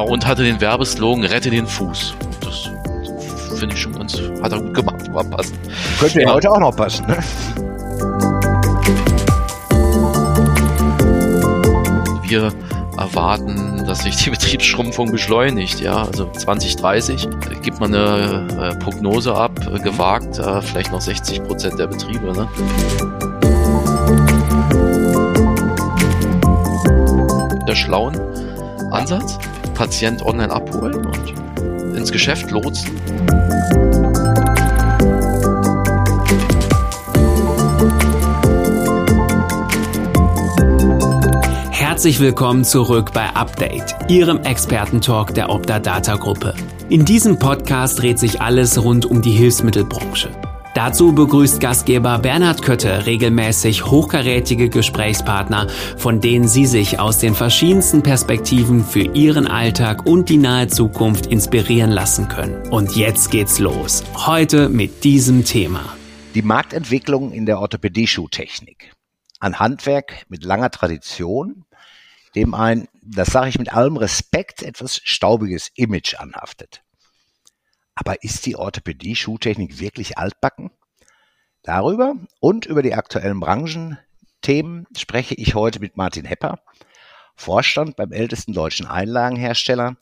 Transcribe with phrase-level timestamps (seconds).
[0.00, 2.14] Ja, und hatte den Werbeslogan Rette den Fuß.
[2.40, 2.70] Das
[3.58, 5.58] finde ich schon ganz, hat er gut gemacht, war passend.
[5.98, 7.18] Könnte ja heute auch noch passen, ne?
[12.22, 12.50] Wir
[12.96, 15.80] erwarten, dass sich die Betriebsschrumpfung beschleunigt.
[15.80, 17.28] Ja, also 2030
[17.60, 22.32] gibt man eine äh, Prognose ab, äh, gewagt, äh, vielleicht noch 60 Prozent der Betriebe.
[22.32, 22.48] Ne?
[27.68, 28.18] Der schlauen
[28.90, 29.38] Ansatz,
[29.80, 32.90] Patient online abholen und ins Geschäft lotsen.
[41.70, 46.52] Herzlich willkommen zurück bei Update, Ihrem Expertentalk der Opta Data Gruppe.
[46.90, 50.28] In diesem Podcast dreht sich alles rund um die Hilfsmittelbranche.
[50.74, 58.04] Dazu begrüßt Gastgeber Bernhard Kötte regelmäßig hochkarätige Gesprächspartner, von denen Sie sich aus den verschiedensten
[58.04, 62.68] Perspektiven für Ihren Alltag und die nahe Zukunft inspirieren lassen können.
[62.68, 64.04] Und jetzt geht's los.
[64.14, 65.96] Heute mit diesem Thema.
[66.36, 68.92] Die Marktentwicklung in der Orthopädie-Schuhtechnik.
[69.40, 71.64] Ein Handwerk mit langer Tradition,
[72.36, 76.84] dem ein, das sage ich mit allem Respekt, etwas staubiges Image anhaftet.
[78.00, 80.70] Aber ist die Orthopädie-Schuhtechnik wirklich altbacken?
[81.62, 86.60] Darüber und über die aktuellen Branchenthemen spreche ich heute mit Martin Hepper,
[87.36, 89.96] Vorstand beim ältesten deutschen Einlagenhersteller,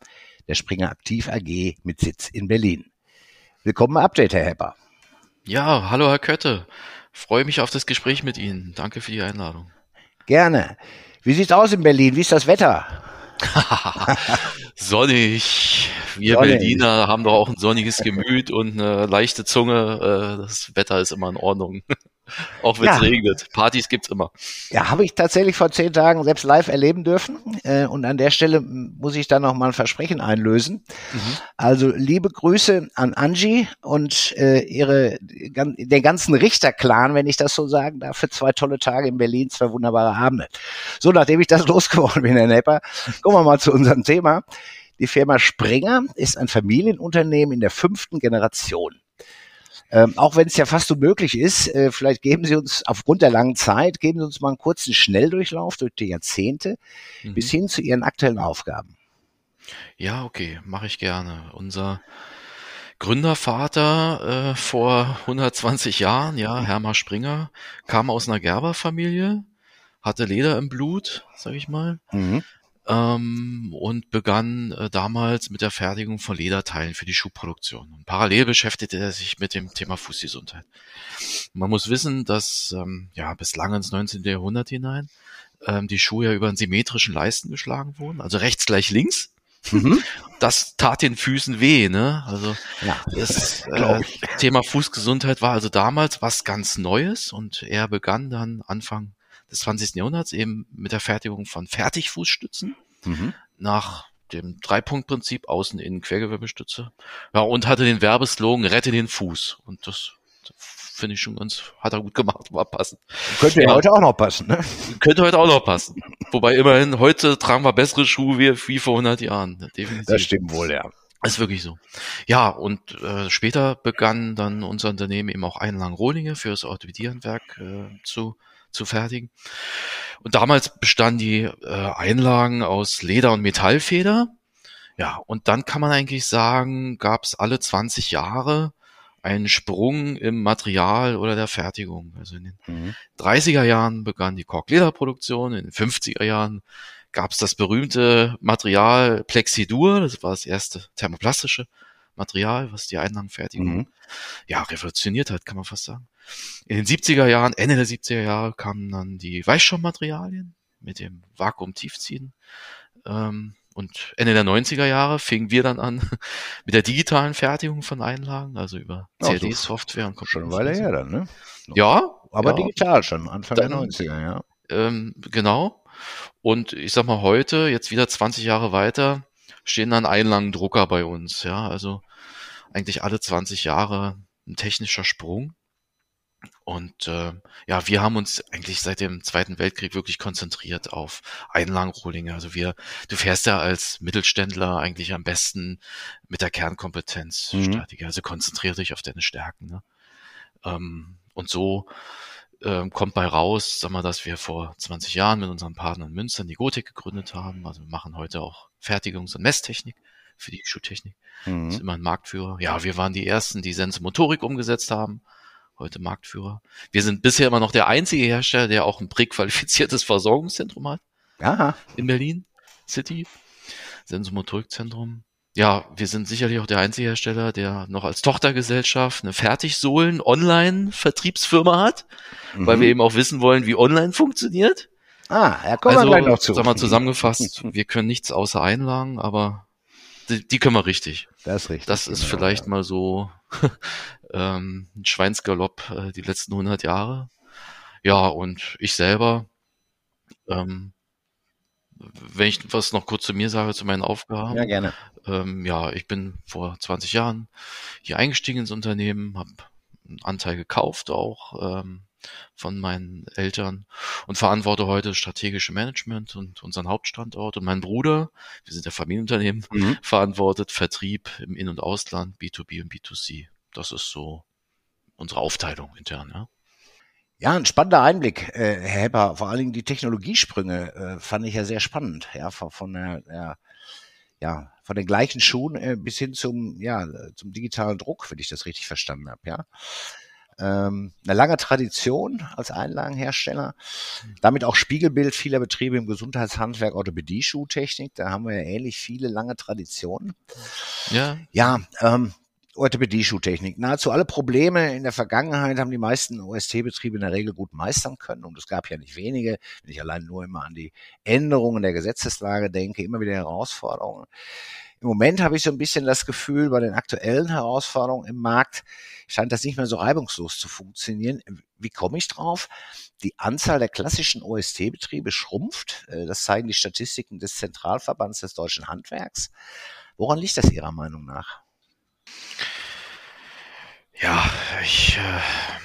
[0.47, 2.85] der Springer Aktiv AG mit Sitz in Berlin.
[3.65, 4.77] Willkommen im Update, Herr Hepper.
[5.45, 6.69] Ja, hallo Herr Kötte.
[7.11, 8.75] Freue mich auf das Gespräch mit Ihnen.
[8.77, 9.73] Danke für die Einladung.
[10.27, 10.77] Gerne.
[11.23, 12.15] Wie sieht's aus in Berlin?
[12.15, 12.87] Wie ist das Wetter?
[14.77, 15.88] Sonnig.
[16.19, 16.39] Wir.
[16.39, 20.37] Berliner haben doch auch ein sonniges Gemüt und eine leichte Zunge.
[20.39, 21.83] Äh, das Wetter ist immer in Ordnung.
[22.63, 23.01] Auch wenn es ja.
[23.01, 23.49] regnet.
[23.53, 24.31] Partys gibt's immer.
[24.71, 27.39] Ja, habe ich tatsächlich vor zehn Tagen selbst live erleben dürfen.
[27.65, 30.85] Äh, und an der Stelle muss ich dann noch mal ein Versprechen einlösen.
[31.13, 31.37] Mhm.
[31.57, 37.67] Also liebe Grüße an Angie und äh, ihre den ganzen Richter-Clan, wenn ich das so
[37.67, 40.49] sagen darf, für zwei tolle Tage in Berlin, zwei wunderbare Abende.
[41.01, 42.81] So, nachdem ich das losgeworden bin, Herr Nepper,
[43.23, 44.43] kommen wir mal zu unserem Thema.
[44.99, 49.01] Die Firma Springer ist ein Familienunternehmen in der fünften Generation.
[49.91, 53.31] Ähm, auch wenn es ja fast unmöglich ist, äh, vielleicht geben Sie uns aufgrund der
[53.31, 56.77] langen Zeit, geben Sie uns mal einen kurzen Schnelldurchlauf durch die Jahrzehnte
[57.23, 57.35] mhm.
[57.35, 58.97] bis hin zu Ihren aktuellen Aufgaben.
[59.97, 61.51] Ja, okay, mache ich gerne.
[61.55, 62.03] Unser
[62.99, 67.51] Gründervater äh, vor 120 Jahren, ja, Hermann Springer,
[67.87, 69.45] kam aus einer Gerberfamilie,
[70.03, 72.43] hatte Leder im Blut, sag ich mal, mhm
[72.89, 77.93] ähm, und begann äh, damals mit der Fertigung von Lederteilen für die Schuhproduktion.
[77.93, 80.65] Und parallel beschäftigte er sich mit dem Thema Fußgesundheit.
[81.53, 84.25] Man muss wissen, dass ähm, ja bislang ins 19.
[84.25, 85.11] Jahrhundert hinein
[85.67, 89.31] ähm, die Schuhe ja über einen symmetrischen Leisten geschlagen wurden, also rechts gleich links.
[89.71, 90.03] Mhm.
[90.41, 92.23] Das tat den Füßen weh, ne?
[92.25, 94.01] Also ja, das äh,
[94.39, 99.15] Thema Fußgesundheit war also damals was ganz Neues und er begann dann Anfang
[99.51, 99.95] des 20.
[99.95, 103.35] Jahrhunderts eben mit der Fertigung von Fertigfußstützen mhm.
[103.57, 106.93] nach dem Dreipunktprinzip außen innen Quergewebestütze.
[107.33, 109.59] Ja, und hatte den Werbeslogan Rette den Fuß.
[109.65, 110.13] Und das
[110.99, 113.01] finde ich schon ganz, hat er gut gemacht, war passend.
[113.41, 114.61] Könnte ja heute auch noch passen, ne?
[115.01, 116.03] Könnte heute auch noch passen.
[116.33, 119.71] Wobei immerhin, heute tragen wir bessere Schuhe wie, wie vor 100 Jahren.
[119.77, 120.07] Definitiv.
[120.07, 120.91] Das stimmt wohl, ja.
[121.23, 121.79] ist wirklich so.
[122.27, 127.59] Ja, und äh, später begann dann unser Unternehmen eben auch Einlang Rohlinge für das Orthopädiehandwerk
[127.61, 128.37] äh, zu
[128.71, 129.31] zu fertigen.
[130.23, 134.29] Und damals bestanden die äh, Einlagen aus Leder und Metallfeder.
[134.97, 138.73] Ja, und dann kann man eigentlich sagen, gab es alle 20 Jahre
[139.23, 142.15] einen Sprung im Material oder der Fertigung.
[142.19, 142.95] Also in den mhm.
[143.19, 146.63] 30er Jahren begann die Korklederproduktion, in den 50er Jahren
[147.13, 151.67] gab es das berühmte Material Plexidur, das war das erste thermoplastische
[152.17, 153.89] Material, was die Einlagenfertigung mhm.
[154.47, 156.09] ja revolutioniert hat, kann man fast sagen.
[156.67, 162.33] In den 70er Jahren, Ende der 70er Jahre kamen dann die Weichschaummaterialien mit dem Vakuum-Tiefziehen.
[163.07, 165.99] Ähm, und Ende der 90er Jahre fingen wir dann an
[166.65, 171.11] mit der digitalen Fertigung von Einlagen, also über CAD-Software und Schon eine Weile her dann,
[171.11, 171.25] ne?
[171.75, 172.03] Ja.
[172.33, 172.57] Aber ja.
[172.57, 174.45] digital schon, Anfang dann, der 90er, ja.
[174.69, 175.85] Ähm, genau.
[176.43, 179.25] Und ich sag mal heute, jetzt wieder 20 Jahre weiter,
[179.65, 181.69] stehen dann Einlagendrucker bei uns, ja.
[181.69, 182.03] Also
[182.73, 184.17] eigentlich alle 20 Jahre
[184.47, 185.55] ein technischer Sprung.
[186.65, 187.33] Und äh,
[187.67, 192.33] ja, wir haben uns eigentlich seit dem Zweiten Weltkrieg wirklich konzentriert auf Einlagenrohlinge.
[192.33, 192.75] Also wir,
[193.09, 195.81] du fährst ja als Mittelständler eigentlich am besten
[196.29, 197.73] mit der Kernkompetenz mhm.
[197.73, 198.05] Strategie.
[198.05, 199.67] Also konzentriere dich auf deine Stärken.
[199.67, 199.83] Ne?
[200.65, 201.89] Ähm, und so
[202.63, 206.15] ähm, kommt bei raus, sag mal, dass wir vor 20 Jahren mit unseren Partnern in
[206.15, 207.67] Münster die Gotik gegründet haben.
[207.67, 209.97] Also wir machen heute auch Fertigungs- und Messtechnik
[210.37, 211.15] für die Schuhtechnik.
[211.47, 211.67] Mhm.
[211.67, 212.59] Das ist immer ein Marktführer.
[212.61, 215.23] Ja, wir waren die ersten, die Sensomotorik umgesetzt haben.
[215.79, 216.61] Heute Marktführer.
[216.91, 221.01] Wir sind bisher immer noch der einzige Hersteller, der auch ein präqualifiziertes Versorgungszentrum hat.
[221.41, 221.77] Aha.
[221.97, 222.47] In Berlin
[222.89, 223.25] City.
[224.05, 225.23] Sensomotorikzentrum.
[225.55, 232.07] Ja, wir sind sicherlich auch der einzige Hersteller, der noch als Tochtergesellschaft eine Fertigsohlen-Online-Vertriebsfirma hat,
[232.57, 232.67] mhm.
[232.67, 234.89] weil wir eben auch wissen wollen, wie online funktioniert.
[235.29, 236.55] Ah, ja, kommen also, wir gleich noch zu.
[236.55, 239.68] Sag mal zusammengefasst, wir können nichts außer Einlagen, aber
[240.29, 241.29] die, die können wir richtig.
[241.45, 241.87] Das ist richtig.
[241.87, 242.71] Das ist genau, vielleicht ja.
[242.71, 243.31] mal so
[244.33, 247.29] ähm, ein Schweinsgalopp äh, die letzten 100 Jahre.
[248.03, 249.47] Ja, und ich selber
[250.49, 250.93] ähm,
[251.99, 254.57] wenn ich was noch kurz zu mir sage, zu meinen Aufgaben.
[254.57, 254.93] Ja, gerne.
[255.27, 257.49] Ähm, ja, ich bin vor 20 Jahren
[258.03, 259.51] hier eingestiegen ins Unternehmen, habe
[260.09, 262.03] einen Anteil gekauft auch ähm,
[262.55, 263.87] von meinen Eltern
[264.27, 267.57] und verantworte heute strategische Management und unseren Hauptstandort.
[267.57, 268.31] Und mein Bruder,
[268.65, 269.99] wir sind ja Familienunternehmen, mhm.
[270.03, 273.47] verantwortet Vertrieb im In- und Ausland, B2B und B2C.
[273.73, 274.45] Das ist so
[275.17, 276.49] unsere Aufteilung intern, ja.
[277.41, 279.37] Ja, ein spannender Einblick, äh, Herr Hepper.
[279.37, 282.29] Vor allen Dingen die Technologiesprünge äh, fand ich ja sehr spannend.
[282.35, 283.23] Ja, von, von der,
[284.41, 287.07] ja, von den gleichen Schuhen äh, bis hin zum, ja,
[287.37, 289.67] zum digitalen Druck, wenn ich das richtig verstanden habe, ja.
[290.59, 293.75] Ähm, eine lange Tradition als Einlagenhersteller,
[294.41, 299.29] damit auch Spiegelbild vieler Betriebe im Gesundheitshandwerk, Orthopädie, Schuhtechnik, da haben wir ja ähnlich viele
[299.29, 300.35] lange Traditionen.
[301.11, 301.39] Ja.
[301.53, 302.35] Ja, ähm,
[302.79, 303.79] Orthopädie-Schuhtechnik.
[303.79, 308.17] Nahezu alle Probleme in der Vergangenheit haben die meisten OST-Betriebe in der Regel gut meistern
[308.19, 308.45] können.
[308.45, 310.93] Und es gab ja nicht wenige, wenn ich allein nur immer an die
[311.25, 314.27] Änderungen der Gesetzeslage denke, immer wieder Herausforderungen.
[315.01, 318.83] Im Moment habe ich so ein bisschen das Gefühl, bei den aktuellen Herausforderungen im Markt
[319.29, 321.43] scheint das nicht mehr so reibungslos zu funktionieren.
[321.79, 322.69] Wie komme ich drauf?
[323.23, 326.07] Die Anzahl der klassischen OST-Betriebe schrumpft.
[326.09, 329.51] Äh, das zeigen die Statistiken des Zentralverbands des deutschen Handwerks.
[330.17, 331.61] Woran liegt das Ihrer Meinung nach?
[334.21, 334.51] Ja,
[334.83, 335.41] ich äh,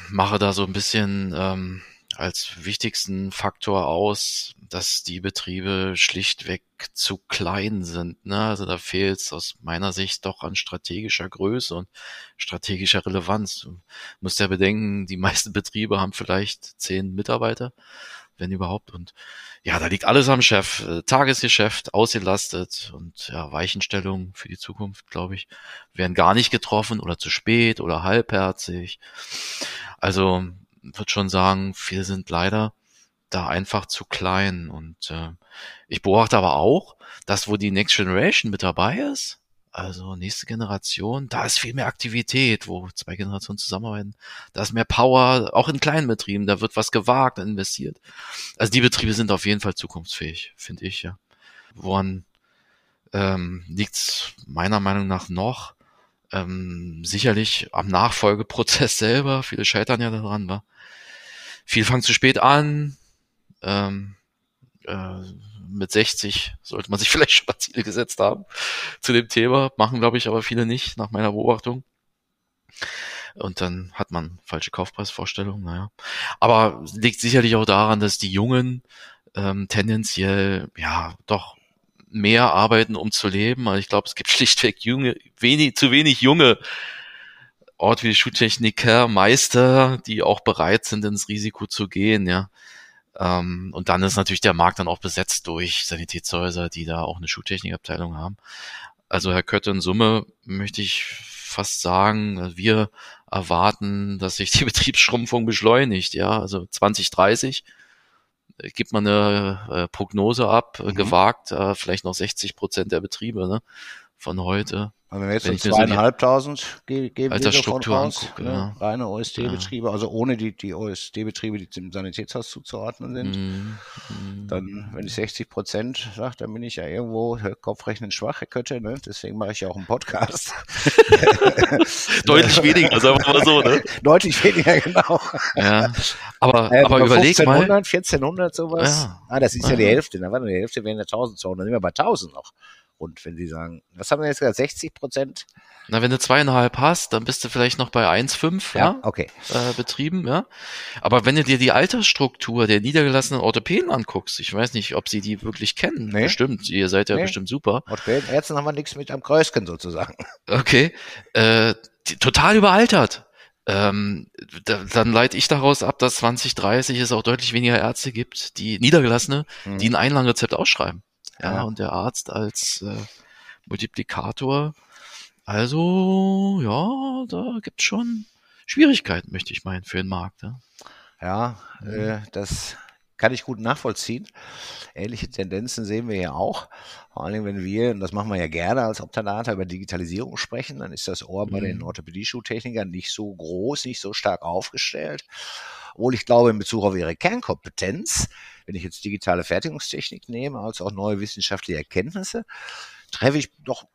[0.10, 1.84] mache da so ein bisschen ähm,
[2.16, 6.64] als wichtigsten Faktor aus, dass die Betriebe schlichtweg
[6.94, 8.26] zu klein sind.
[8.26, 8.40] Ne?
[8.40, 11.90] Also da fehlt es aus meiner Sicht doch an strategischer Größe und
[12.38, 13.62] strategischer Relevanz.
[13.62, 13.80] Du
[14.20, 17.74] musst ja bedenken, die meisten Betriebe haben vielleicht zehn Mitarbeiter,
[18.38, 18.92] wenn überhaupt.
[18.92, 19.14] Und
[19.64, 20.86] ja, da liegt alles am Chef.
[20.88, 25.48] Äh, Tagesgeschäft ausgelastet und ja, Weichenstellungen für die Zukunft, glaube ich,
[25.94, 29.00] werden gar nicht getroffen oder zu spät oder halbherzig.
[30.00, 30.46] Also
[30.84, 32.74] würde schon sagen, viele sind leider
[33.30, 34.70] da einfach zu klein.
[34.70, 35.30] Und äh,
[35.88, 36.96] ich beobachte aber auch,
[37.26, 39.40] dass wo die Next Generation mit dabei ist,
[39.74, 44.14] also nächste Generation, da ist viel mehr Aktivität, wo zwei Generationen zusammenarbeiten.
[44.54, 48.00] Da ist mehr Power, auch in kleinen Betrieben, da wird was gewagt, investiert.
[48.58, 51.18] Also die Betriebe sind auf jeden Fall zukunftsfähig, finde ich, ja.
[51.74, 52.24] Woran
[53.14, 55.74] ähm, liegt meiner Meinung nach noch?
[56.34, 59.44] Ähm, sicherlich am Nachfolgeprozess selber.
[59.44, 60.66] Viele scheitern ja daran, war.
[61.64, 62.98] Viel fangen zu spät an.
[63.62, 64.16] Ähm,
[64.86, 65.22] äh,
[65.70, 68.46] mit 60 sollte man sich vielleicht schon mal Ziele gesetzt haben
[69.00, 69.72] zu dem Thema.
[69.78, 71.84] Machen, glaube ich, aber viele nicht, nach meiner Beobachtung.
[73.36, 75.92] Und dann hat man falsche Kaufpreisvorstellungen, naja.
[76.40, 78.84] Aber liegt sicherlich auch daran, dass die Jungen
[79.36, 81.56] ähm, tendenziell ja doch
[82.14, 83.68] mehr arbeiten, um zu leben.
[83.68, 86.58] Also ich glaube, es gibt schlichtweg junge, wenig, zu wenig junge
[87.78, 92.50] Ort wie Schuhtechniker, Meister, die auch bereit sind, ins Risiko zu gehen, ja.
[93.20, 97.18] Ähm, und dann ist natürlich der Markt dann auch besetzt durch Sanitätshäuser, die da auch
[97.18, 98.38] eine Schuhtechnikabteilung haben.
[99.10, 102.90] Also Herr Kötte, in Summe möchte ich fast sagen, wir
[103.30, 106.14] erwarten, dass sich die Betriebsschrumpfung beschleunigt.
[106.14, 107.83] Ja, also 2030 äh,
[108.58, 110.94] gibt man eine äh, Prognose ab, mhm.
[110.96, 113.62] gewagt, äh, vielleicht noch 60 Prozent der Betriebe ne,
[114.24, 118.52] von heute wenn wir jetzt wenn so zweieinhalbtausend geben Altersstruktur angucke, ne?
[118.52, 118.76] ja.
[118.80, 119.94] reine OSD-Betriebe, ja.
[119.94, 123.78] also ohne die, die OSD-Betriebe, die dem Sanitätshaus zuzuordnen sind, mm,
[124.10, 124.48] mm.
[124.48, 128.82] dann, wenn ich 60 Prozent sage, dann bin ich ja irgendwo Kopfrechnen schwach, Herr Kötte,
[128.82, 128.96] ne?
[129.06, 130.54] deswegen mache ich ja auch einen Podcast.
[132.26, 133.84] Deutlich weniger, sagen wir mal so, ne?
[134.02, 135.20] Deutlich weniger, genau.
[135.56, 135.94] Ja,
[136.40, 137.76] aber, äh, aber überleg 1500, mal.
[137.78, 139.04] 1400, sowas.
[139.04, 139.22] Ja.
[139.30, 141.74] Ah, das ist ja die Hälfte, dann war die Hälfte wären ja 1200, dann sind
[141.74, 142.52] wir bei 1000 noch
[143.04, 145.46] rund, wenn Sie sagen, was haben wir jetzt gesagt, 60 Prozent?
[145.90, 149.28] Na, wenn du zweieinhalb hast, dann bist du vielleicht noch bei 1,5 ja, ja, okay.
[149.50, 150.46] Äh, Betrieben, ja.
[151.02, 155.20] Aber wenn du dir die Altersstruktur der niedergelassenen Orthopäden anguckst, ich weiß nicht, ob sie
[155.20, 156.08] die wirklich kennen.
[156.08, 156.24] Nee.
[156.24, 157.24] Bestimmt, ihr seid ja nee.
[157.24, 157.84] bestimmt super.
[157.90, 160.16] Orthopäden, Ärzten haben wir nichts mit am Kreuzken sozusagen.
[160.50, 160.94] Okay.
[161.34, 161.74] Äh,
[162.08, 163.26] die, total überaltert.
[163.66, 164.30] ähm,
[164.66, 168.80] da, dann leite ich daraus ab, dass 2030 es auch deutlich weniger Ärzte gibt, die
[168.80, 169.78] Niedergelassene, mhm.
[169.78, 171.04] die ein Einlangrezept ausschreiben.
[171.40, 172.96] Ja, ja, und der Arzt als äh,
[173.66, 174.74] Multiplikator.
[175.46, 178.26] Also, ja, da gibt's schon
[178.66, 180.44] Schwierigkeiten, möchte ich meinen, für den Markt.
[180.44, 180.60] Ja,
[181.22, 182.78] ja äh, das
[183.24, 184.28] kann ich gut nachvollziehen.
[184.94, 186.68] Ähnliche Tendenzen sehen wir ja auch.
[187.14, 190.80] Vor allem, wenn wir, und das machen wir ja gerne als Optanater, über Digitalisierung sprechen,
[190.80, 191.84] dann ist das Ohr bei den mhm.
[191.84, 195.24] Orthopädie-Schuhtechnikern nicht so groß, nicht so stark aufgestellt.
[195.94, 198.28] Obwohl ich glaube, in Bezug auf ihre Kernkompetenz,
[198.66, 202.44] wenn ich jetzt digitale Fertigungstechnik nehme, als auch neue wissenschaftliche Erkenntnisse,
[203.12, 203.86] treffe ich doch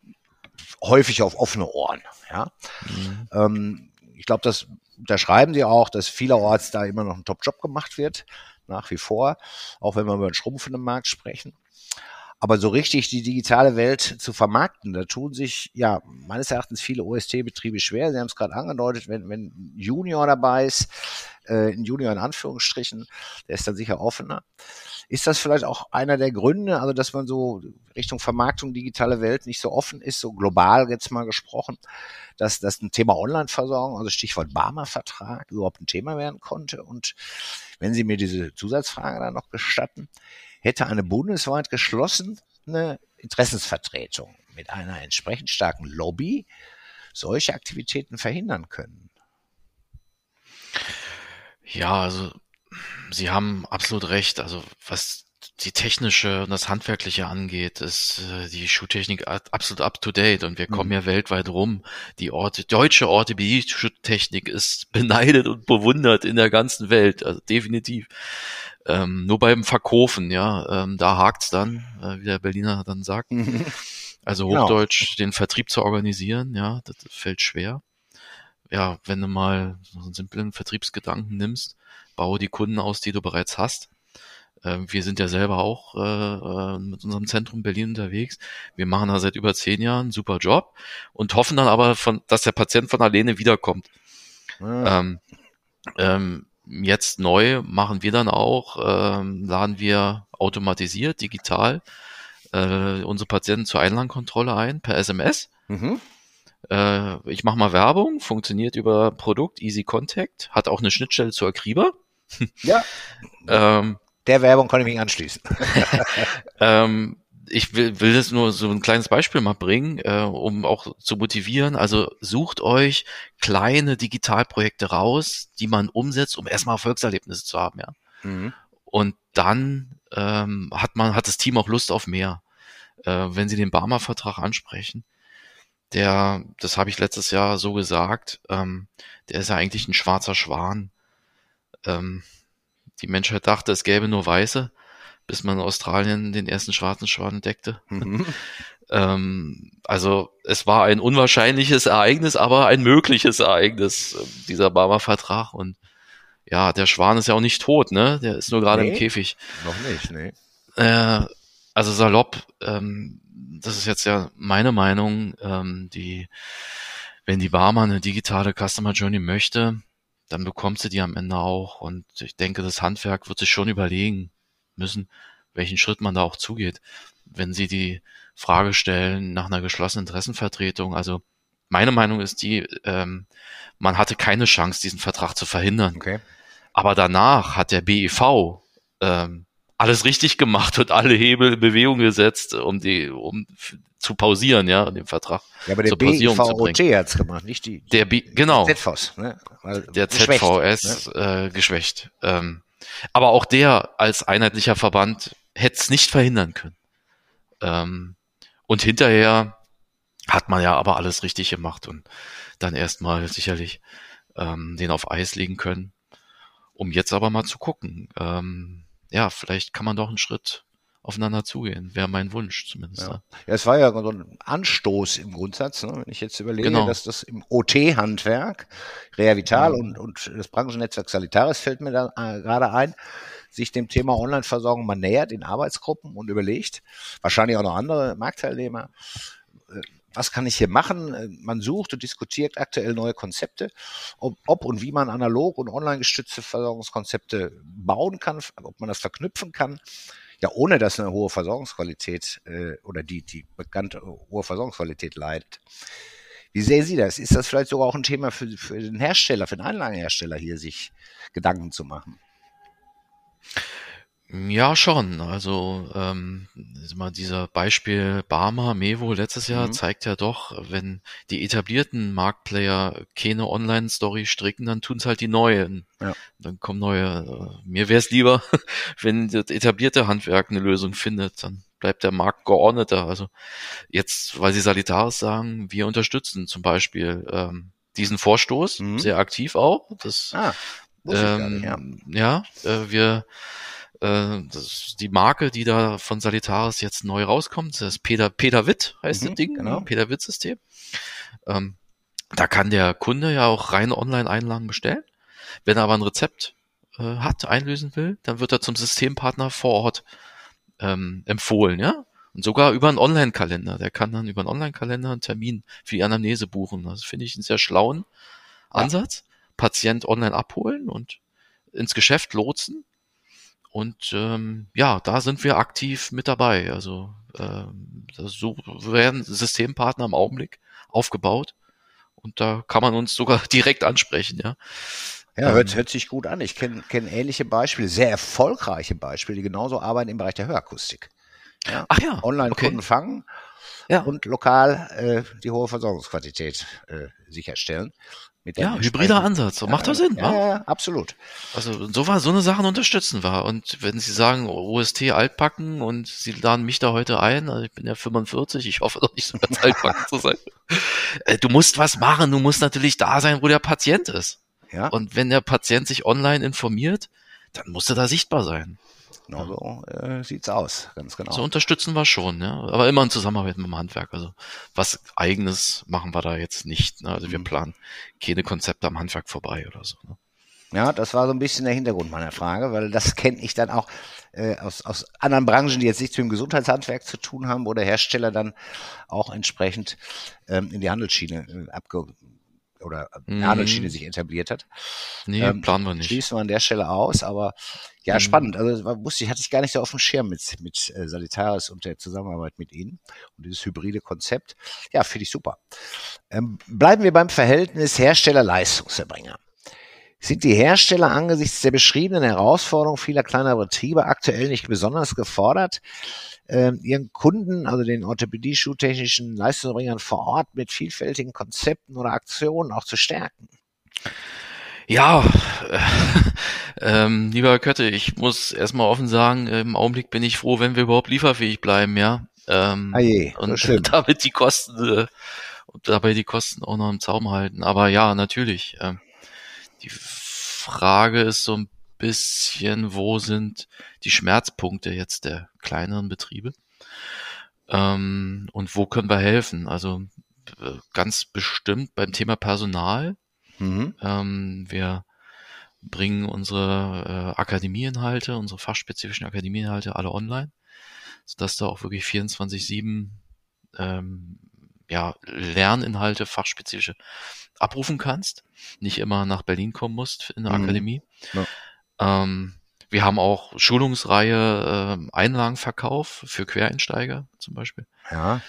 [0.81, 2.01] häufig auf offene Ohren.
[2.31, 2.51] Ja?
[2.87, 3.29] Mhm.
[3.33, 7.99] Ähm, ich glaube, das unterschreiben sie auch, dass vielerorts da immer noch ein Top-Job gemacht
[7.99, 8.25] wird
[8.69, 9.37] nach wie vor,
[9.81, 11.55] auch wenn wir über einen schrumpfenden Markt sprechen.
[12.41, 17.03] Aber so richtig die digitale Welt zu vermarkten, da tun sich ja meines Erachtens viele
[17.03, 18.13] OST-Betriebe schwer.
[18.13, 20.89] Sie haben es gerade angedeutet, wenn, wenn Junior dabei ist,
[21.47, 23.07] äh, ein Junior in Anführungsstrichen,
[23.49, 24.45] der ist dann sicher offener.
[25.11, 27.63] Ist das vielleicht auch einer der Gründe, also dass man so
[27.97, 31.79] Richtung Vermarktung digitale Welt nicht so offen ist, so global jetzt mal gesprochen,
[32.37, 36.83] dass das ein Thema Online-Versorgung, also Stichwort Barmer-Vertrag, überhaupt ein Thema werden konnte?
[36.83, 37.15] Und
[37.79, 40.09] wenn Sie mir diese Zusatzfrage dann noch gestatten,
[40.61, 46.47] hätte eine bundesweit geschlossene Interessensvertretung mit einer entsprechend starken Lobby
[47.15, 49.09] solche Aktivitäten verhindern können?
[51.65, 52.33] Ja, also
[53.11, 54.41] Sie haben absolut recht.
[54.41, 55.25] Also was
[55.61, 60.59] die technische und das handwerkliche angeht, ist äh, die Schuhtechnik absolut up to date und
[60.59, 60.95] wir kommen mhm.
[60.95, 61.85] ja weltweit rum.
[62.19, 68.07] Die Orte, deutsche Orthopädie-Schuttechnik ist beneidet und bewundert in der ganzen Welt, also definitiv.
[68.87, 73.31] Ähm, nur beim Verkaufen, ja, ähm, da hakt's dann, äh, wie der Berliner dann sagt.
[73.31, 73.67] Mhm.
[74.25, 74.65] Also genau.
[74.65, 75.29] Hochdeutsch, genau.
[75.29, 77.83] den Vertrieb zu organisieren, ja, das fällt schwer.
[78.71, 81.77] Ja, wenn du mal so einen simplen Vertriebsgedanken nimmst,
[82.17, 83.89] baue die Kunden aus, die du bereits hast
[84.65, 88.39] ähm, wir sind ja selber auch äh, äh, mit unserem Zentrum Berlin unterwegs.
[88.77, 90.75] Wir machen da seit über zehn Jahren einen super Job
[91.13, 93.89] und hoffen dann aber, von, dass der Patient von alleine wiederkommt.
[94.61, 95.01] Ja.
[95.01, 95.21] Ähm,
[95.97, 98.79] ähm, jetzt neu machen wir dann auch,
[99.21, 101.83] ähm, laden wir automatisiert, digital
[102.53, 105.51] äh, unsere Patienten zur Einlandkontrolle ein per SMS.
[105.69, 106.01] Mhm.
[106.71, 111.49] Äh, ich mache mal Werbung, funktioniert über Produkt Easy Contact, hat auch eine Schnittstelle zur
[111.49, 111.93] Akriba.
[112.63, 112.85] Ja.
[113.49, 115.41] ähm, der Werbung kann ich mich anschließen.
[116.61, 117.17] ähm,
[117.51, 121.17] ich will, will das nur so ein kleines Beispiel mal bringen, äh, um auch zu
[121.17, 121.77] motivieren.
[121.77, 123.05] Also sucht euch
[123.41, 127.89] kleine Digitalprojekte raus, die man umsetzt, um erstmal Erfolgserlebnisse zu haben, ja.
[128.23, 128.53] Mhm.
[128.85, 132.43] Und dann ähm, hat man, hat das Team auch Lust auf mehr.
[133.05, 135.05] Äh, wenn sie den Barmer-Vertrag ansprechen,
[135.93, 138.89] der, das habe ich letztes Jahr so gesagt, ähm,
[139.29, 140.91] der ist ja eigentlich ein schwarzer Schwan.
[141.85, 142.23] Ähm,
[143.01, 144.71] die Menschheit dachte, es gäbe nur Weiße,
[145.27, 147.81] bis man in Australien den ersten schwarzen Schwan entdeckte.
[147.89, 148.27] Mhm.
[148.91, 155.55] ähm, also es war ein unwahrscheinliches Ereignis, aber ein mögliches Ereignis, äh, dieser Barmer-Vertrag.
[155.55, 155.77] Und
[156.45, 158.19] ja, der Schwan ist ja auch nicht tot, ne?
[158.23, 159.37] Der ist nur gerade nee, im Käfig.
[159.65, 160.33] Noch nicht, ne?
[160.77, 161.27] Äh,
[161.75, 166.29] also salopp, ähm, das ist jetzt ja meine Meinung, ähm, die,
[167.25, 169.81] wenn die Barmer eine digitale Customer Journey möchte,
[170.29, 171.81] dann bekommt sie die am Ende auch.
[171.81, 174.31] Und ich denke, das Handwerk wird sich schon überlegen
[174.77, 175.09] müssen,
[175.55, 176.81] welchen Schritt man da auch zugeht.
[177.25, 178.03] Wenn sie die
[178.35, 181.23] Frage stellen nach einer geschlossenen Interessenvertretung, also
[181.69, 183.27] meine Meinung ist die, ähm,
[183.79, 185.97] man hatte keine Chance, diesen Vertrag zu verhindern.
[185.97, 186.21] Okay.
[186.73, 188.63] Aber danach hat der BEV
[189.01, 189.47] ähm,
[189.79, 193.47] alles richtig gemacht und alle Hebel in Bewegung gesetzt, um die, um
[193.99, 195.43] zu pausieren, ja, den Vertrag.
[195.67, 198.65] Ja, aber der BIVOT hat's gemacht, nicht die, der B, genau.
[198.67, 199.41] ZVS, ne?
[199.63, 201.47] Weil der ZVS ne?
[201.47, 202.11] äh, geschwächt.
[202.23, 202.63] Ähm,
[203.13, 206.77] aber auch der als einheitlicher Verband hätte es nicht verhindern können.
[207.61, 208.17] Ähm,
[208.67, 209.59] und hinterher
[210.29, 212.09] hat man ja aber alles richtig gemacht und
[212.59, 213.81] dann erstmal sicherlich
[214.37, 215.93] ähm, den auf Eis legen können,
[216.75, 218.09] um jetzt aber mal zu gucken.
[218.19, 220.65] Ähm, ja, vielleicht kann man doch einen Schritt
[221.03, 221.95] aufeinander zugehen.
[221.95, 223.09] Wäre mein Wunsch zumindest.
[223.09, 223.23] Ja.
[223.47, 225.93] ja, es war ja so ein Anstoß im Grundsatz, ne?
[225.95, 226.87] wenn ich jetzt überlege, genau.
[226.87, 228.67] dass das im OT-Handwerk,
[229.17, 229.79] Reavital ja.
[229.79, 232.95] und, und das Branchennetzwerk Salitaris fällt mir da äh, gerade ein,
[233.51, 236.83] sich dem Thema Online-Versorgung mal nähert in Arbeitsgruppen und überlegt,
[237.23, 238.91] wahrscheinlich auch noch andere Marktteilnehmer,
[239.71, 239.81] äh,
[240.19, 241.15] was kann ich hier machen?
[241.15, 243.71] Äh, man sucht und diskutiert aktuell neue Konzepte,
[244.19, 248.99] ob, ob und wie man analog und online gestützte Versorgungskonzepte bauen kann, ob man das
[248.99, 249.81] verknüpfen kann
[250.41, 255.61] ja ohne dass eine hohe Versorgungsqualität äh, oder die, die bekannte hohe Versorgungsqualität leidet.
[256.53, 257.19] Wie sehen Sie das?
[257.19, 260.59] Ist das vielleicht sogar auch ein Thema für, für den Hersteller, für den Anlagenhersteller hier,
[260.59, 260.93] sich
[261.33, 262.19] Gedanken zu machen?
[264.31, 265.23] Ja, schon.
[265.23, 266.49] Also ähm,
[266.95, 269.73] mal dieser Beispiel Barmer, Mevo letztes Jahr Mhm.
[269.73, 275.87] zeigt ja doch, wenn die etablierten Marktplayer keine Online-Story stricken, dann tun's halt die neuen.
[276.01, 276.13] Ja.
[276.39, 277.07] Dann kommen neue.
[277.65, 278.43] Äh, mir wäre es lieber,
[279.01, 283.07] wenn das etablierte Handwerk eine Lösung findet, dann bleibt der Markt geordneter.
[283.07, 283.29] Also
[283.89, 288.99] jetzt, weil Sie Salitaris sagen, wir unterstützen zum Beispiel ähm, diesen Vorstoß Mhm.
[288.99, 289.89] sehr aktiv auch.
[290.01, 290.53] Das Ah,
[291.05, 291.75] gar nicht, ja.
[291.77, 293.25] ähm, ja, äh, wir
[294.01, 294.41] äh,
[295.01, 299.23] die Marke, die da von Salitaris jetzt neu rauskommt, das ist Peter, Peter Witt heißt
[299.23, 299.81] Mhm, das Ding, genau.
[299.81, 299.85] ne?
[299.85, 300.59] Peter Witt System.
[301.47, 301.77] Ähm,
[302.31, 305.03] da kann der Kunde ja auch rein Online-Einlagen bestellen.
[305.65, 306.55] Wenn er aber ein Rezept
[306.99, 310.05] äh, hat, einlösen will, dann wird er zum Systempartner vor Ort
[310.79, 312.05] ähm, empfohlen, ja.
[312.35, 313.79] Und sogar über einen Online-Kalender.
[313.79, 316.85] Der kann dann über einen Online-Kalender einen Termin für die Anamnese buchen.
[316.85, 318.05] Das finde ich einen sehr schlauen
[318.73, 318.83] Ja.
[318.83, 319.25] Ansatz.
[319.57, 321.19] Patient online abholen und
[321.73, 322.85] ins Geschäft lotsen.
[323.71, 326.73] Und ähm, ja, da sind wir aktiv mit dabei.
[326.73, 328.57] Also ähm, so
[328.93, 331.55] werden Systempartner im Augenblick aufgebaut.
[332.15, 334.57] Und da kann man uns sogar direkt ansprechen, ja.
[335.37, 336.41] Ja, hört, Ähm, hört sich gut an.
[336.41, 341.11] Ich kenne kenn ähnliche Beispiele, sehr erfolgreiche Beispiele, die genauso arbeiten im Bereich der Hörakustik.
[341.67, 341.87] Ja.
[341.89, 342.87] Ach ja, Online-Kunden okay.
[342.87, 343.25] fangen
[343.89, 344.03] Ja.
[344.03, 347.93] und lokal äh, die hohe Versorgungsqualität äh, sicherstellen.
[348.57, 349.61] Ja, hybrider Ansatz.
[349.63, 351.17] Macht doch Sinn, ja, ja, absolut.
[351.55, 353.45] Also so war so eine Sachen unterstützen wir.
[353.45, 357.73] Und wenn Sie sagen, OST altbacken und Sie laden mich da heute ein, also ich
[357.73, 360.37] bin ja 45, ich hoffe doch nicht so ganz altbacken zu sein.
[361.25, 364.41] Äh, Du musst was machen, du musst natürlich da sein, wo der Patient ist.
[364.71, 367.09] Ja, Und wenn der Patient sich online informiert,
[367.55, 368.79] dann musst du da sichtbar sein.
[369.29, 371.33] Genau so äh, sieht's aus, ganz genau.
[371.33, 372.55] So unterstützen wir schon, ja.
[372.55, 374.13] Aber immer in Zusammenarbeit mit dem Handwerk.
[374.13, 374.33] Also
[374.75, 377.03] was eigenes machen wir da jetzt nicht.
[377.03, 377.11] Ne?
[377.11, 377.45] Also wir Mhm.
[377.45, 377.75] planen
[378.23, 379.97] keine Konzepte am Handwerk vorbei oder so.
[380.07, 380.17] Ne?
[380.73, 383.71] Ja, das war so ein bisschen der Hintergrund meiner Frage, weil das kenne ich dann
[383.71, 383.87] auch
[384.33, 387.73] äh, aus, aus anderen Branchen, die jetzt nichts mit dem Gesundheitshandwerk zu tun haben, wo
[387.73, 388.53] der Hersteller dann
[389.09, 389.97] auch entsprechend
[390.47, 392.05] ähm, in die Handelsschiene äh, abge
[392.83, 393.89] oder Mhm.
[393.89, 394.67] Sich etabliert hat.
[395.27, 396.07] Nee, Ähm, planen wir nicht.
[396.07, 397.55] Schließen wir an der Stelle aus, aber
[398.05, 398.21] ja, Mhm.
[398.21, 398.57] spannend.
[398.57, 401.71] Also wusste ich, hatte ich gar nicht so auf dem Schirm mit, mit äh, Salitaris
[401.71, 402.99] und der Zusammenarbeit mit Ihnen
[403.37, 404.57] und dieses hybride Konzept.
[404.93, 405.59] Ja, finde ich super.
[406.31, 409.39] Ähm, bleiben wir beim Verhältnis Hersteller-Leistungserbringer.
[410.21, 415.81] Sind die Hersteller angesichts der beschriebenen Herausforderungen vieler kleiner Betriebe aktuell nicht besonders gefordert,
[416.49, 422.85] ähm, ihren Kunden, also den Orthopädie-Schuhtechnischen Leistungserbringern vor Ort mit vielfältigen Konzepten oder Aktionen auch
[422.85, 423.49] zu stärken?
[424.89, 425.23] Ja,
[425.71, 425.79] äh,
[426.81, 430.85] ähm, lieber Kötte, ich muss erstmal offen sagen, im Augenblick bin ich froh, wenn wir
[430.85, 432.27] überhaupt lieferfähig bleiben, ja.
[432.49, 433.83] Ähm, Ah je, so und schlimm.
[433.91, 435.07] damit die Kosten äh,
[435.67, 437.63] und dabei die Kosten auch noch im Zaum halten.
[437.63, 438.79] Aber ja, natürlich.
[438.81, 438.99] Ähm,
[439.83, 443.69] die Frage ist so ein bisschen, wo sind
[444.05, 446.53] die Schmerzpunkte jetzt der kleineren Betriebe?
[447.69, 449.69] Ähm, und wo können wir helfen?
[449.69, 450.03] Also
[450.61, 453.17] äh, ganz bestimmt beim Thema Personal.
[453.59, 453.95] Mhm.
[454.01, 455.05] Ähm, wir
[455.83, 460.51] bringen unsere äh, Akademieinhalte, unsere fachspezifischen Akademieinhalte alle online,
[461.25, 463.11] sodass du auch wirklich 24-7
[463.77, 464.39] ähm,
[464.89, 466.95] ja, Lerninhalte, fachspezifische
[467.59, 468.45] abrufen kannst,
[468.81, 470.63] nicht immer nach Berlin kommen musst in der Mhm.
[470.65, 471.03] Akademie.
[471.33, 471.47] Ja.
[471.99, 472.55] Ähm,
[472.91, 477.87] wir haben auch Schulungsreihe äh, Einlagenverkauf für Quereinsteiger zum Beispiel.
[478.11, 478.41] Ja.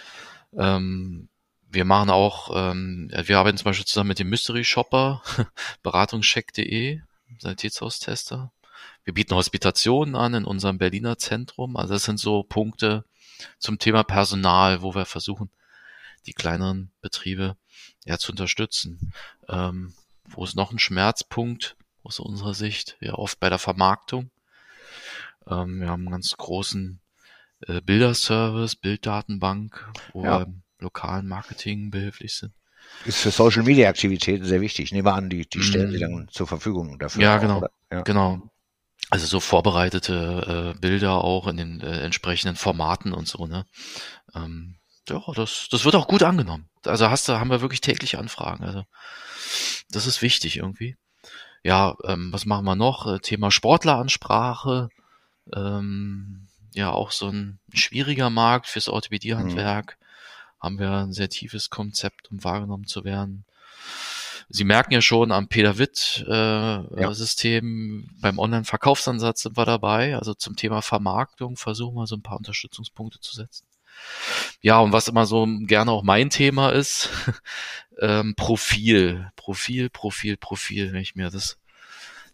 [0.55, 1.27] Ähm,
[1.71, 5.21] wir machen auch, ähm, wir arbeiten zum Beispiel zusammen mit dem Mystery Shopper,
[5.83, 7.01] beratungscheck.de,
[7.39, 8.51] Sanitätshaustester.
[9.03, 11.75] Wir bieten Hospitationen an in unserem Berliner Zentrum.
[11.75, 13.05] Also das sind so Punkte
[13.57, 15.49] zum Thema Personal, wo wir versuchen,
[16.25, 17.57] die kleineren Betriebe
[18.05, 19.13] ja zu unterstützen.
[19.47, 19.93] Ähm,
[20.25, 22.97] wo ist noch ein Schmerzpunkt aus unserer Sicht?
[22.99, 24.29] Ja, oft bei der Vermarktung.
[25.47, 26.99] Ähm, wir haben einen ganz großen
[27.67, 30.39] äh, Bilderservice, Bilddatenbank, wo Ja.
[30.39, 32.53] wir im lokalen Marketing behilflich sind.
[33.05, 34.85] Ist für Social Media Aktivitäten sehr wichtig.
[34.85, 35.91] Ich nehme an, die, die stellen Mhm.
[35.93, 37.21] sie dann zur Verfügung dafür.
[37.21, 37.57] Ja, auch, genau.
[37.57, 37.71] oder?
[37.91, 38.01] Ja.
[38.01, 38.49] Genau.
[39.09, 43.65] Also so vorbereitete äh, Bilder auch in den äh, entsprechenden Formaten und so, ne?
[44.35, 44.75] Ähm,
[45.09, 46.69] ja, das, das wird auch gut angenommen.
[46.85, 48.63] Also hast du, haben wir wirklich tägliche Anfragen.
[48.63, 48.83] Also
[49.89, 50.95] das ist wichtig irgendwie.
[51.63, 53.05] Ja, ähm, was machen wir noch?
[53.07, 54.89] Äh, Thema Sportleransprache.
[55.53, 59.97] Ähm, ja, auch so ein schwieriger Markt fürs Orthopädiehandwerk.
[60.59, 63.45] Haben wir ein sehr tiefes Konzept, um wahrgenommen zu werden.
[64.51, 70.17] Sie merken ja schon am Peter Witt äh, System, beim Online-Verkaufsansatz sind wir dabei.
[70.17, 73.68] Also zum Thema Vermarktung versuchen wir so ein paar Unterstützungspunkte zu setzen.
[74.61, 77.09] Ja, und was immer so gerne auch mein Thema ist,
[77.99, 81.57] ähm, Profil, Profil, Profil, Profil, wenn ich mir das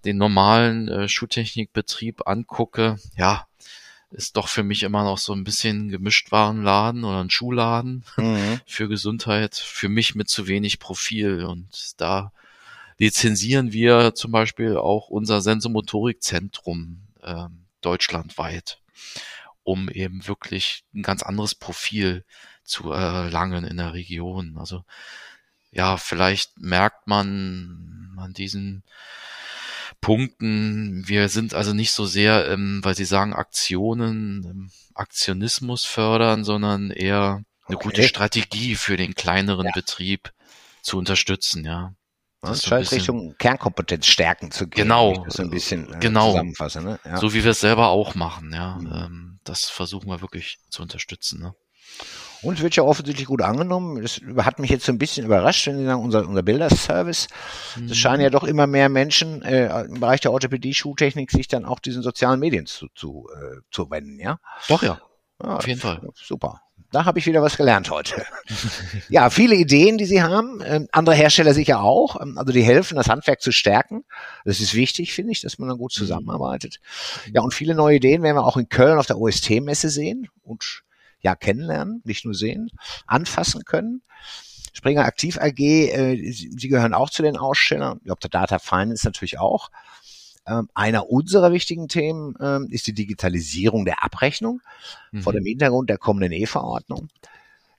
[0.06, 3.48] den normalen äh, Schuhtechnikbetrieb angucke, ja,
[4.12, 8.62] ist doch für mich immer noch so ein bisschen Gemischtwarenladen oder ein Schuhladen mhm.
[8.66, 11.44] für Gesundheit, für mich mit zu wenig Profil.
[11.44, 12.32] Und da
[12.98, 17.46] lizenzieren wir zum Beispiel auch unser Sensomotorikzentrum äh,
[17.82, 18.80] deutschlandweit,
[19.66, 22.24] um eben wirklich ein ganz anderes Profil
[22.64, 24.58] zu erlangen in der Region.
[24.58, 24.86] Also
[25.72, 28.84] ja, vielleicht merkt man an diesen
[30.00, 31.08] Punkten.
[31.08, 36.92] Wir sind also nicht so sehr, ähm, weil Sie sagen, Aktionen, ähm, Aktionismus fördern, sondern
[36.92, 37.84] eher eine okay.
[37.84, 39.72] gute Strategie für den kleineren ja.
[39.74, 40.32] Betrieb
[40.84, 41.96] zu unterstützen, ja.
[42.42, 44.84] Das so scheint Richtung Kernkompetenz stärken zu gehen.
[44.84, 45.26] Genau.
[45.28, 46.32] So ein bisschen äh, genau.
[46.32, 46.82] zusammenfasse.
[46.84, 47.00] Ne?
[47.04, 47.18] Ja.
[47.18, 48.76] So wie wir es selber auch machen, ja.
[48.76, 48.92] Mhm.
[48.94, 51.42] Ähm, das versuchen wir wirklich zu unterstützen.
[51.42, 51.56] Ne?
[52.42, 54.02] Und es wird ja offensichtlich gut angenommen.
[54.02, 57.28] Das hat mich jetzt so ein bisschen überrascht, wenn Sie sagen, unser, unser Bilderservice.
[57.76, 57.86] Mhm.
[57.86, 61.80] Es scheinen ja doch immer mehr Menschen äh, im Bereich der Orthopädie-Schuhtechnik sich dann auch
[61.80, 64.40] diesen sozialen Medien zu, zu, äh, zu wenden, ja?
[64.68, 65.02] Doch, ja.
[65.42, 66.02] ja Auf jeden Fall.
[66.16, 66.62] Super.
[66.96, 68.26] Da habe ich wieder was gelernt heute.
[69.10, 70.64] ja, viele Ideen, die Sie haben.
[70.66, 72.22] Ähm, andere Hersteller sicher auch.
[72.22, 74.06] Ähm, also die helfen, das Handwerk zu stärken.
[74.46, 76.00] Das ist wichtig, finde ich, dass man dann gut mhm.
[76.00, 76.80] zusammenarbeitet.
[77.34, 80.30] Ja, und viele neue Ideen werden wir auch in Köln auf der OST-Messe sehen.
[80.42, 80.84] Und
[81.20, 82.70] ja kennenlernen, nicht nur sehen,
[83.08, 84.02] anfassen können.
[84.72, 87.98] Springer Aktiv AG, äh, Sie gehören auch zu den Ausstellern.
[87.98, 89.70] Ich glaube, der Data Finance natürlich auch.
[90.48, 94.62] Ähm, einer unserer wichtigen Themen ähm, ist die Digitalisierung der Abrechnung
[95.12, 95.22] mhm.
[95.22, 97.10] vor dem Hintergrund der kommenden E-Verordnung.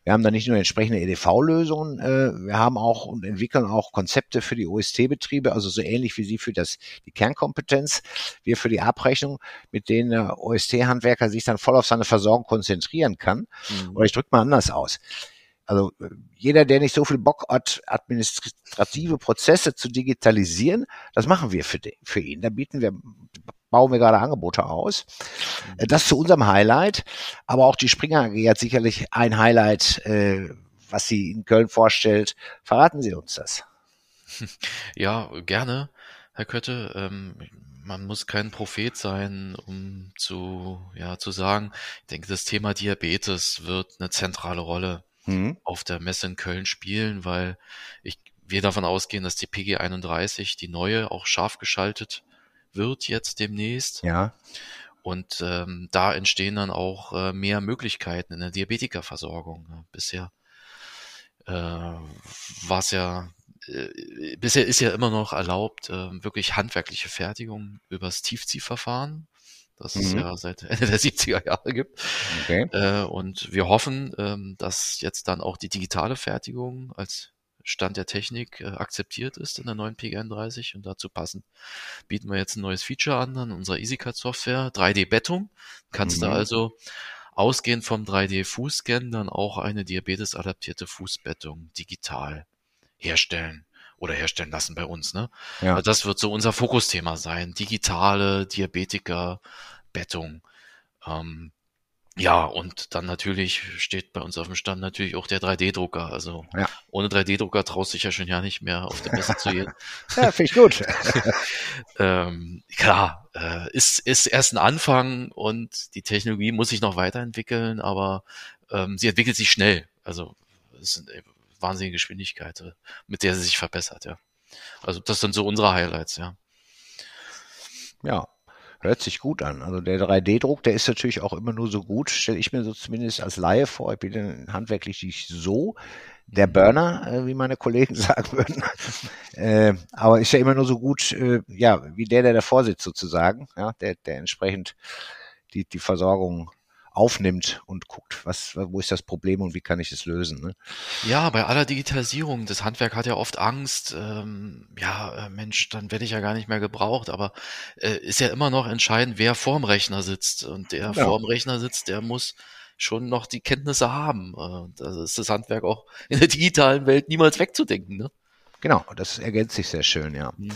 [0.07, 4.41] Wir haben da nicht nur entsprechende EDV-Lösungen, äh, wir haben auch und entwickeln auch Konzepte
[4.41, 8.03] für die OST-Betriebe, also so ähnlich wie Sie für das, die Kernkompetenz,
[8.45, 9.41] wir für die Abrechnung,
[9.73, 13.49] mit denen der OST-Handwerker sich dann voll auf seine Versorgung konzentrieren kann.
[13.69, 13.97] Mhm.
[13.97, 15.01] Oder ich drücke mal anders aus.
[15.67, 15.93] Also
[16.37, 21.81] jeder, der nicht so viel Bock hat, administrative Prozesse zu digitalisieren, das machen wir für,
[21.81, 22.41] den, für ihn.
[22.41, 22.93] Da bieten wir,
[23.71, 25.07] bauen wir gerade Angebote aus.
[25.79, 25.87] Mhm.
[25.89, 27.05] Das zu unserem Highlight.
[27.47, 30.51] Aber auch die Springer AG hat sicherlich ein Highlight, äh,
[30.89, 32.37] was sie in Köln vorstellt.
[32.63, 33.65] Verraten Sie uns das.
[34.97, 35.91] Ja, gerne,
[36.33, 36.93] Herr Kötte.
[36.95, 37.37] Ähm,
[37.85, 43.65] man muss kein Prophet sein, um zu, ja, zu sagen, ich denke, das Thema Diabetes
[43.65, 45.59] wird eine zentrale Rolle mhm.
[45.65, 47.59] auf der Messe in Köln spielen, weil
[48.03, 52.23] ich, wir davon ausgehen, dass die PG 31, die neue, auch scharf geschaltet
[52.73, 54.03] wird jetzt demnächst.
[54.03, 54.35] Ja.
[55.03, 59.67] Und ähm, da entstehen dann auch äh, mehr Möglichkeiten in der Diabetikerversorgung.
[59.71, 59.85] Ja.
[59.93, 60.33] Bisher
[61.47, 63.29] äh, war es ja,
[63.69, 69.29] äh, bisher ist ja immer noch erlaubt, äh, wirklich handwerkliche Fertigung übers Tiefziehverfahren
[69.77, 70.03] das mhm.
[70.03, 72.03] es ja seit Ende der 70er Jahre gibt.
[72.43, 72.69] Okay.
[72.73, 78.07] Äh, und wir hoffen, ähm, dass jetzt dann auch die digitale Fertigung als Stand der
[78.07, 81.45] Technik äh, akzeptiert ist in der neuen PG31 und dazu passend
[82.07, 85.51] bieten wir jetzt ein neues Feature an an unserer EasyCut-Software, 3D-Bettung.
[85.91, 86.27] Kannst mhm.
[86.27, 86.77] du also
[87.33, 92.47] ausgehend vom 3D-Fußscan dann auch eine diabetesadaptierte Fußbettung digital
[92.97, 93.66] herstellen
[93.99, 95.15] oder herstellen lassen bei uns.
[95.15, 95.31] Ne?
[95.61, 95.77] Ja.
[95.77, 97.55] Also das wird so unser Fokusthema sein.
[97.55, 99.41] Digitale Diabetiker,
[99.93, 100.43] Bettung.
[101.07, 101.53] Ähm,
[102.19, 106.11] ja, und dann natürlich steht bei uns auf dem Stand natürlich auch der 3D-Drucker.
[106.13, 106.67] Also ja.
[106.91, 109.71] ohne 3D-Drucker traust dich ja schon ja nicht mehr auf der Messe zu gehen.
[110.17, 110.83] ja, finde ich gut.
[111.99, 117.83] ähm, klar, äh, ist, ist erst ein Anfang und die Technologie muss sich noch weiterentwickeln,
[117.83, 118.25] aber
[118.71, 119.87] ähm, sie entwickelt sich schnell.
[120.03, 120.35] Also
[120.81, 121.11] es sind
[121.61, 122.73] wahnsinnige Geschwindigkeit, äh,
[123.07, 124.19] mit der sie sich verbessert, ja.
[124.83, 126.37] Also das sind so unsere Highlights, ja.
[128.03, 128.29] Ja,
[128.81, 129.63] hört sich gut an.
[129.63, 132.73] Also der 3D-Druck, der ist natürlich auch immer nur so gut, stelle ich mir so
[132.73, 133.93] zumindest als Laie vor.
[133.93, 135.75] Ich bin handwerklich nicht so
[136.27, 138.63] der Burner, äh, wie meine Kollegen sagen würden.
[139.33, 141.17] äh, aber ist ja immer nur so gut,
[141.49, 144.77] ja, wie der, der davor sitzt sozusagen, ja, der, der entsprechend
[145.55, 146.51] die, die Versorgung
[146.97, 150.41] aufnimmt und guckt, was, wo ist das Problem und wie kann ich es lösen.
[150.41, 150.55] Ne?
[151.07, 155.91] Ja, bei aller Digitalisierung, das Handwerk hat ja oft Angst, ähm, ja, äh, Mensch, dann
[155.91, 157.33] werde ich ja gar nicht mehr gebraucht, aber
[157.77, 160.45] äh, ist ja immer noch entscheidend, wer vorm Rechner sitzt.
[160.45, 160.93] Und der ja.
[160.95, 162.35] vorm Rechner sitzt, der muss
[162.79, 164.35] schon noch die Kenntnisse haben.
[164.35, 167.99] Äh, da ist das Handwerk auch in der digitalen Welt niemals wegzudenken.
[167.99, 168.11] Ne?
[168.63, 170.33] Genau, das ergänzt sich sehr schön, ja.
[170.37, 170.53] Mhm.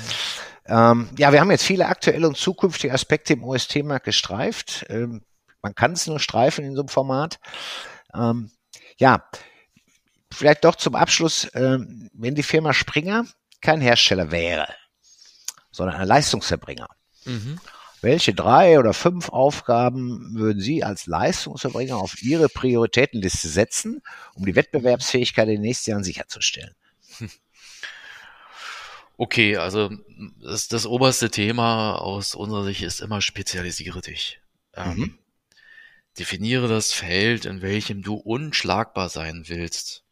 [0.66, 4.86] Ähm, ja, wir haben jetzt viele aktuelle und zukünftige Aspekte im OST-Markt gestreift.
[4.88, 5.22] Ähm,
[5.62, 7.38] man kann es nur streifen in so einem Format.
[8.14, 8.50] Ähm,
[8.98, 9.24] ja,
[10.32, 13.24] vielleicht doch zum Abschluss, ähm, wenn die Firma Springer
[13.60, 14.68] kein Hersteller wäre,
[15.70, 16.88] sondern ein Leistungserbringer,
[17.24, 17.60] mhm.
[18.02, 24.00] Welche drei oder fünf Aufgaben würden Sie als Leistungserbringer auf Ihre Prioritätenliste setzen,
[24.34, 26.74] um die Wettbewerbsfähigkeit in den nächsten Jahren sicherzustellen?
[29.22, 29.90] Okay, also
[30.42, 34.40] das, das oberste Thema aus unserer Sicht ist immer spezialisiere dich.
[34.74, 35.18] Ähm, mhm.
[36.18, 40.04] Definiere das Feld, in welchem du unschlagbar sein willst.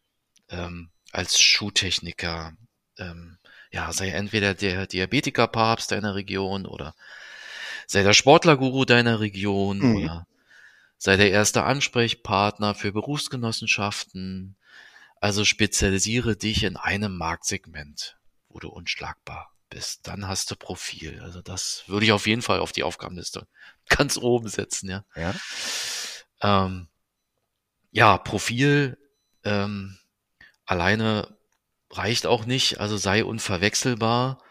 [0.49, 2.53] Ähm, als Schuhtechniker.
[2.99, 3.39] Ähm,
[3.71, 6.95] ja, sei entweder der Diabetikerpapst deiner Region oder
[7.87, 9.97] sei der Sportlerguru deiner Region mhm.
[9.97, 10.27] oder
[10.97, 14.57] sei der erste Ansprechpartner für Berufsgenossenschaften.
[15.21, 20.07] Also spezialisiere dich in einem Marktsegment wo du unschlagbar bist.
[20.07, 21.21] Dann hast du Profil.
[21.23, 23.47] Also das würde ich auf jeden Fall auf die Aufgabenliste
[23.89, 25.05] ganz oben setzen, ja.
[25.15, 25.35] Ja,
[26.41, 26.89] ähm,
[27.91, 28.99] ja Profil
[29.45, 29.99] ähm,
[30.67, 31.37] alleine
[31.91, 34.43] reicht auch nicht, also sei unverwechselbar.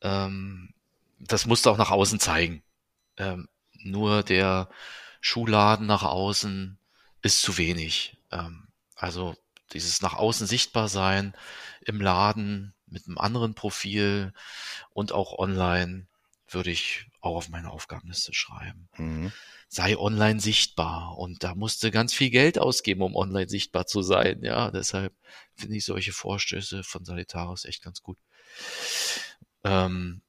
[0.00, 0.74] Ähm,
[1.18, 2.62] das musst du auch nach außen zeigen.
[3.16, 4.68] Ähm, nur der
[5.20, 6.78] Schuhladen nach außen
[7.22, 8.18] ist zu wenig.
[8.30, 9.36] Ähm, also
[9.72, 11.34] dieses nach außen sichtbar sein
[11.80, 14.32] im Laden, mit einem anderen Profil
[14.90, 16.06] und auch online
[16.48, 18.88] würde ich auch auf meine Aufgabenliste schreiben.
[18.96, 19.32] Mhm.
[19.68, 24.42] Sei online sichtbar und da musste ganz viel Geld ausgeben, um online sichtbar zu sein.
[24.42, 25.12] Ja, deshalb
[25.54, 28.18] finde ich solche Vorstöße von Salitaris echt ganz gut.
[29.64, 30.22] Ähm,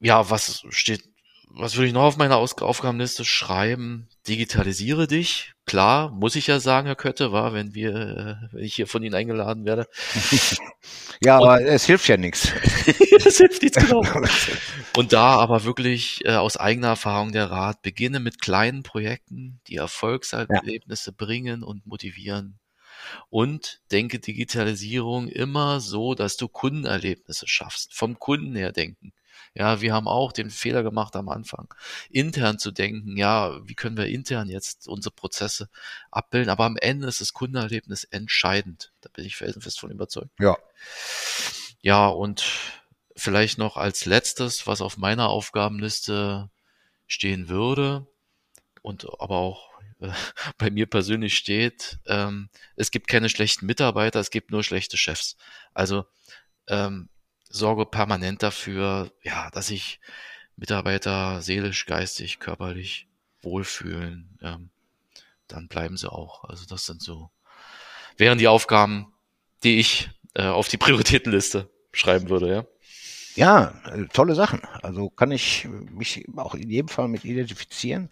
[0.00, 1.13] ja, was steht
[1.56, 4.08] was würde ich noch auf meiner Aufgabenliste schreiben?
[4.26, 5.52] Digitalisiere dich.
[5.66, 9.02] Klar, muss ich ja sagen, Herr Kötte, war, wenn wir, äh, wenn ich hier von
[9.02, 9.86] Ihnen eingeladen werde.
[11.22, 12.52] ja, Und, aber es hilft ja nichts.
[13.26, 14.02] es hilft nichts, genau.
[14.96, 19.76] Und da aber wirklich äh, aus eigener Erfahrung der Rat, beginne mit kleinen Projekten, die
[19.76, 21.16] Erfolgserlebnisse ja.
[21.16, 22.58] bringen und motivieren.
[23.30, 27.94] Und denke Digitalisierung immer so, dass du Kundenerlebnisse schaffst.
[27.94, 29.12] Vom Kunden her denken.
[29.54, 31.72] Ja, wir haben auch den Fehler gemacht am Anfang,
[32.10, 35.68] intern zu denken, ja, wie können wir intern jetzt unsere Prozesse
[36.10, 38.92] abbilden, aber am Ende ist das Kundenerlebnis entscheidend.
[39.00, 40.30] Da bin ich felsenfest von überzeugt.
[40.40, 40.58] Ja.
[41.82, 42.44] Ja, und
[43.14, 46.50] vielleicht noch als letztes, was auf meiner Aufgabenliste
[47.06, 48.08] stehen würde
[48.82, 50.10] und aber auch äh,
[50.58, 55.36] bei mir persönlich steht, ähm, es gibt keine schlechten Mitarbeiter, es gibt nur schlechte Chefs.
[55.74, 56.06] Also
[56.66, 57.08] ähm,
[57.54, 60.00] sorge permanent dafür, ja, dass sich
[60.56, 63.06] Mitarbeiter seelisch, geistig, körperlich
[63.42, 64.38] wohlfühlen.
[64.42, 64.70] Ähm,
[65.46, 66.44] dann bleiben sie auch.
[66.44, 67.30] Also das sind so,
[68.16, 69.14] wären die Aufgaben,
[69.62, 72.66] die ich äh, auf die Prioritätenliste schreiben würde, ja.
[73.36, 74.60] Ja, äh, tolle Sachen.
[74.82, 78.08] Also kann ich mich auch in jedem Fall mit identifizieren.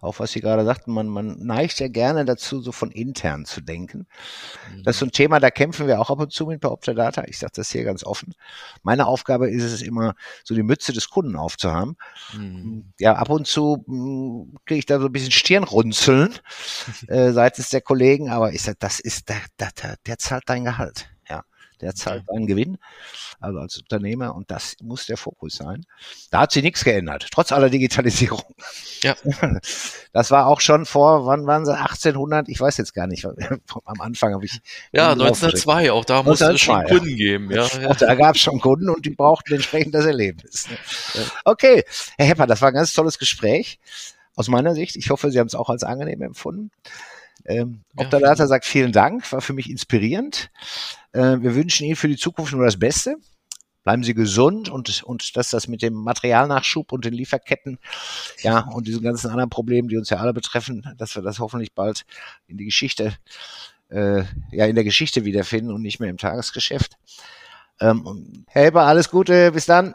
[0.00, 3.60] Auch was Sie gerade sagten, man, man neigt ja gerne dazu, so von intern zu
[3.60, 4.06] denken.
[4.82, 7.24] Das ist so ein Thema, da kämpfen wir auch ab und zu mit bei Optadata.
[7.26, 8.34] Ich sage das hier ganz offen.
[8.82, 11.96] Meine Aufgabe ist es immer, so die Mütze des Kunden aufzuhaben.
[12.34, 12.92] Mhm.
[12.98, 16.34] Ja, ab und zu hm, kriege ich da so ein bisschen Stirnrunzeln
[17.08, 21.08] äh, seitens der Kollegen, aber ich sage, das ist der, der, der zahlt dein Gehalt
[21.80, 22.36] der zahlt okay.
[22.36, 22.78] einen Gewinn,
[23.40, 25.84] also als Unternehmer, und das muss der Fokus sein.
[26.30, 28.44] Da hat sich nichts geändert, trotz aller Digitalisierung.
[29.02, 29.14] Ja.
[30.12, 33.26] Das war auch schon vor, wann waren sie, 1800, ich weiß jetzt gar nicht,
[33.84, 34.60] am Anfang habe ich...
[34.92, 37.16] Ja, 1902, auch da musste es schon Kunden ja.
[37.16, 37.50] geben.
[37.50, 37.88] Ja, ja.
[37.88, 40.68] Auch da gab es schon Kunden und die brauchten entsprechend das Erlebnis.
[41.44, 41.84] Okay,
[42.16, 43.78] Herr Hepper, das war ein ganz tolles Gespräch
[44.34, 44.96] aus meiner Sicht.
[44.96, 46.70] Ich hoffe, Sie haben es auch als angenehm empfunden.
[47.46, 50.50] Ähm, ja, Optadata sagt vielen Dank, war für mich inspirierend.
[51.12, 53.16] Äh, wir wünschen Ihnen für die Zukunft nur das Beste.
[53.84, 57.78] Bleiben Sie gesund und, und dass das mit dem Materialnachschub und den Lieferketten,
[58.42, 61.72] ja, und diesen ganzen anderen Problemen, die uns ja alle betreffen, dass wir das hoffentlich
[61.72, 62.04] bald
[62.48, 63.16] in die Geschichte,
[63.90, 66.98] äh, ja, in der Geschichte wiederfinden und nicht mehr im Tagesgeschäft.
[67.78, 69.94] Ähm, Herr Heber, alles Gute, bis dann.